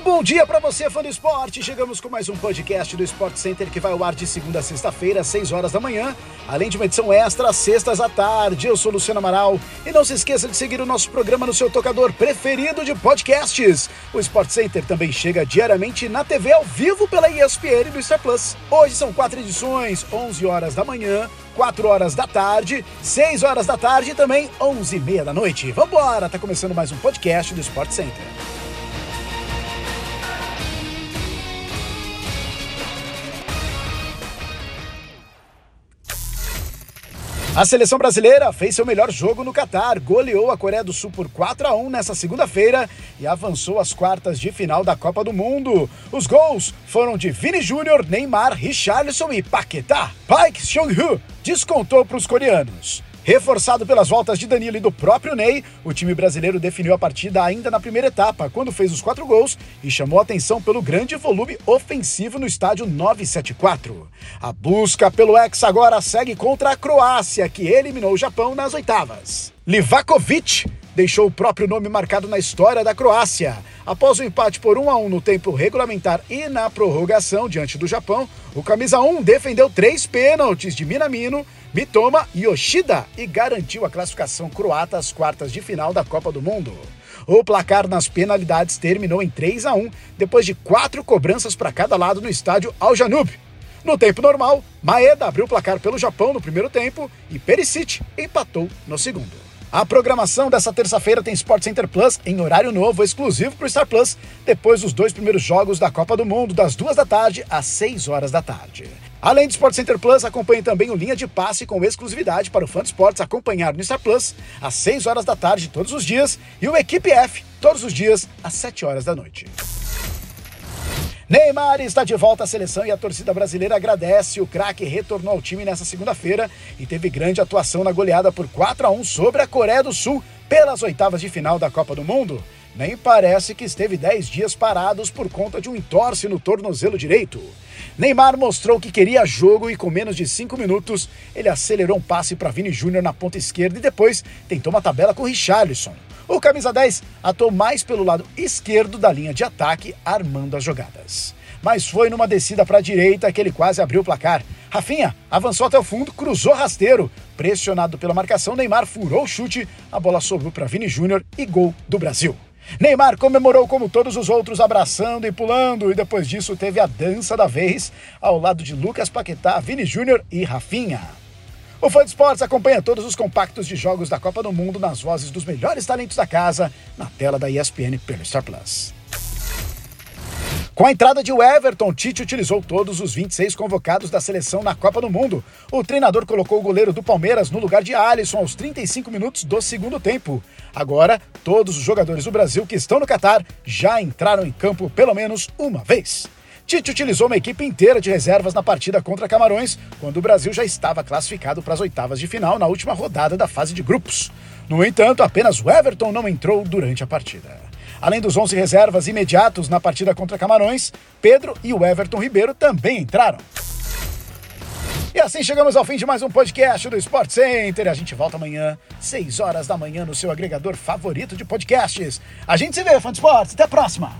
[0.00, 1.62] Um bom dia para você, fã do esporte.
[1.62, 4.62] Chegamos com mais um podcast do Sport Center que vai ao ar de segunda a
[4.62, 6.16] sexta-feira, às 6 horas da manhã,
[6.48, 8.66] além de uma edição extra às sextas à tarde.
[8.66, 11.68] Eu sou Luciano Amaral e não se esqueça de seguir o nosso programa no seu
[11.68, 13.90] tocador preferido de podcasts.
[14.14, 18.20] O Sport Center também chega diariamente na TV ao vivo pela ESPN e do Star
[18.20, 18.56] Plus.
[18.70, 23.76] Hoje são quatro edições, 11 horas da manhã, 4 horas da tarde, 6 horas da
[23.76, 25.70] tarde e também 11 e meia da noite.
[25.72, 28.59] Vambora, tá começando mais um podcast do Sport Center.
[37.56, 41.28] A seleção brasileira fez seu melhor jogo no Catar, goleou a Coreia do Sul por
[41.28, 45.90] 4 a 1 nessa segunda-feira e avançou às quartas de final da Copa do Mundo.
[46.12, 50.12] Os gols foram de Vini Júnior, Neymar, Richarlison e Paquetá.
[50.28, 53.02] Paik Seong-hu descontou para os coreanos.
[53.22, 57.44] Reforçado pelas voltas de Danilo e do próprio Ney, o time brasileiro definiu a partida
[57.44, 61.58] ainda na primeira etapa, quando fez os quatro gols e chamou atenção pelo grande volume
[61.66, 64.08] ofensivo no estádio 974.
[64.40, 69.52] A busca pelo ex agora segue contra a Croácia, que eliminou o Japão nas oitavas.
[69.66, 70.64] Livakovic
[70.96, 73.58] deixou o próprio nome marcado na história da Croácia.
[73.86, 77.86] Após o empate por 1 a 1 no tempo regulamentar e na prorrogação diante do
[77.86, 84.50] Japão, o camisa 1 defendeu três pênaltis de Minamino, Mitoma Yoshida e garantiu a classificação
[84.50, 86.76] croata às quartas de final da Copa do Mundo.
[87.28, 91.96] O placar nas penalidades terminou em 3 a 1 depois de quatro cobranças para cada
[91.96, 93.30] lado no estádio Al Janub.
[93.84, 98.68] No tempo normal, Maeda abriu o placar pelo Japão no primeiro tempo e Perisic empatou
[98.88, 99.30] no segundo.
[99.70, 103.86] A programação dessa terça-feira tem Sport Center Plus em horário novo, exclusivo para o Star
[103.86, 107.66] Plus, depois dos dois primeiros jogos da Copa do Mundo, das duas da tarde às
[107.66, 108.90] 6 horas da tarde.
[109.22, 112.68] Além do Sport Center Plus, acompanhe também o Linha de Passe com exclusividade para o
[112.68, 116.38] fã de esportes acompanhar no Star Plus às 6 horas da tarde todos os dias
[116.60, 119.46] e o Equipe F todos os dias às 7 horas da noite.
[121.28, 124.40] Neymar está de volta à seleção e a torcida brasileira agradece.
[124.40, 128.86] O craque retornou ao time nessa segunda-feira e teve grande atuação na goleada por 4
[128.86, 132.42] a 1 sobre a Coreia do Sul pelas oitavas de final da Copa do Mundo.
[132.74, 137.40] Nem parece que esteve 10 dias parados por conta de um entorse no tornozelo direito.
[137.98, 142.36] Neymar mostrou que queria jogo e com menos de 5 minutos ele acelerou um passe
[142.36, 145.94] para Vini Júnior na ponta esquerda e depois tentou uma tabela com Richarlison.
[146.28, 151.34] O camisa 10 atuou mais pelo lado esquerdo da linha de ataque, armando as jogadas.
[151.60, 154.42] Mas foi numa descida para a direita que ele quase abriu o placar.
[154.70, 157.10] Rafinha avançou até o fundo, cruzou rasteiro.
[157.36, 161.74] Pressionado pela marcação, Neymar furou o chute, a bola sobrou para Vini Júnior e gol
[161.88, 162.36] do Brasil.
[162.78, 167.36] Neymar comemorou como todos os outros, abraçando e pulando, e depois disso teve a dança
[167.36, 171.00] da vez ao lado de Lucas Paquetá, Vini Júnior e Rafinha.
[171.80, 175.00] O Fã de Esportes acompanha todos os compactos de jogos da Copa do Mundo nas
[175.00, 178.99] vozes dos melhores talentos da casa, na tela da ESPN pelo Star Plus.
[180.80, 184.98] Com a entrada de Everton, Tite utilizou todos os 26 convocados da seleção na Copa
[184.98, 185.44] do Mundo.
[185.70, 189.60] O treinador colocou o goleiro do Palmeiras no lugar de Alisson aos 35 minutos do
[189.60, 190.42] segundo tempo.
[190.74, 195.12] Agora, todos os jogadores do Brasil que estão no Catar já entraram em campo pelo
[195.12, 196.26] menos uma vez.
[196.66, 200.64] Tite utilizou uma equipe inteira de reservas na partida contra Camarões, quando o Brasil já
[200.64, 204.32] estava classificado para as oitavas de final na última rodada da fase de grupos.
[204.66, 207.69] No entanto, apenas o Everton não entrou durante a partida.
[208.00, 212.98] Além dos 11 reservas imediatos na partida contra Camarões, Pedro e o Everton Ribeiro também
[212.98, 213.38] entraram.
[215.14, 217.88] E assim chegamos ao fim de mais um podcast do Sport Center.
[217.88, 222.20] A gente volta amanhã, 6 horas da manhã, no seu agregador favorito de podcasts.
[222.46, 223.54] A gente se vê, fã de esportes.
[223.54, 224.14] Até a próxima!